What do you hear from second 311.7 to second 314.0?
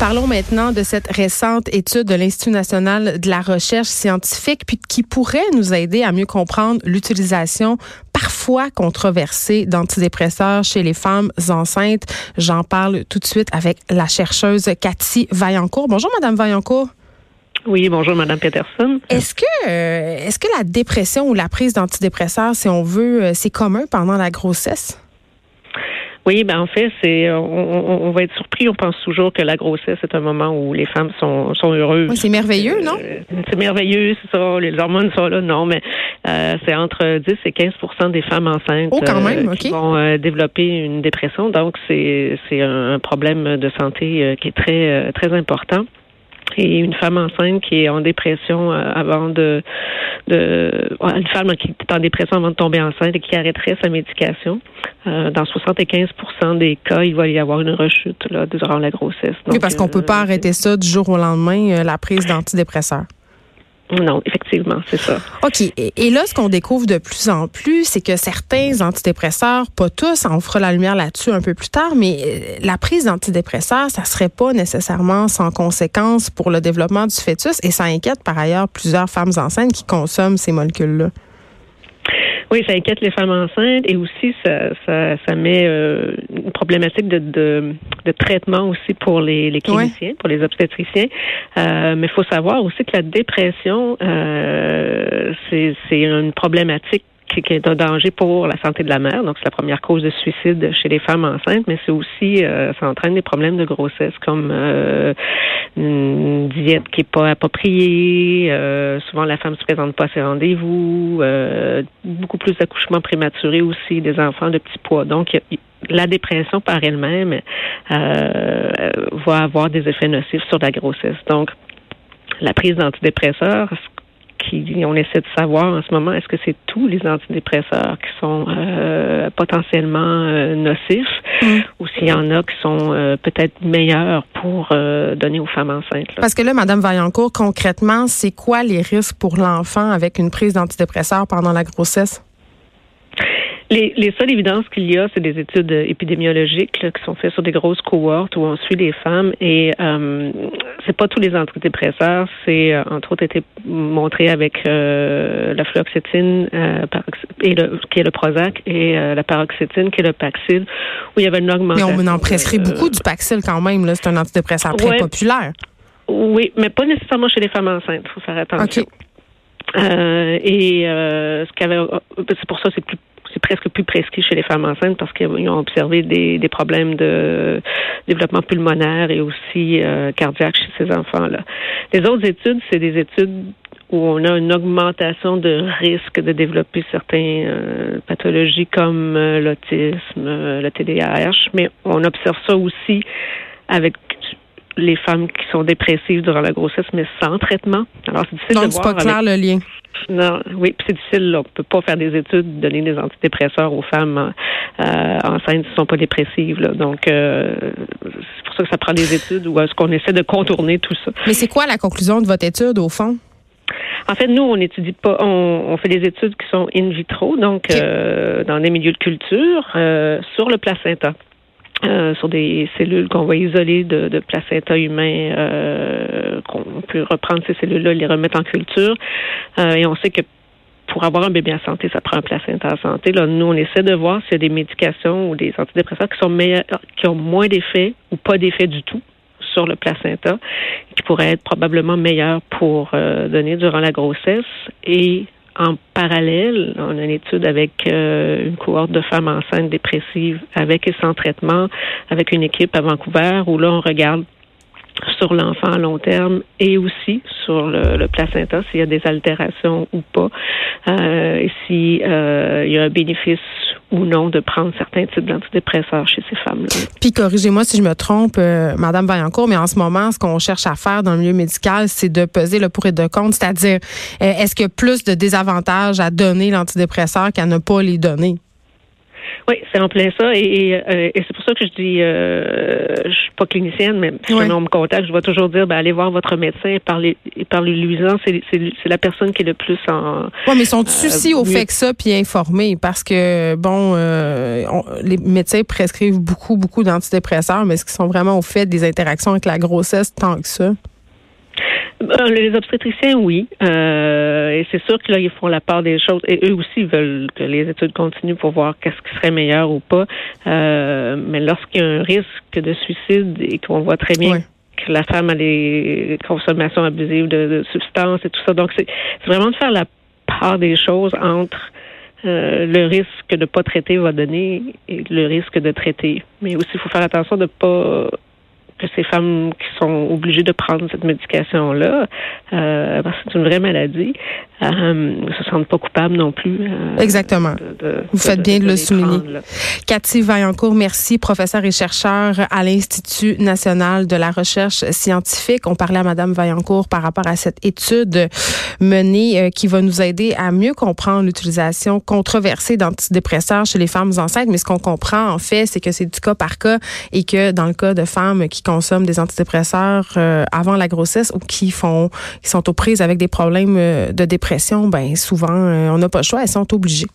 y a un risque de suicide et qu'on voit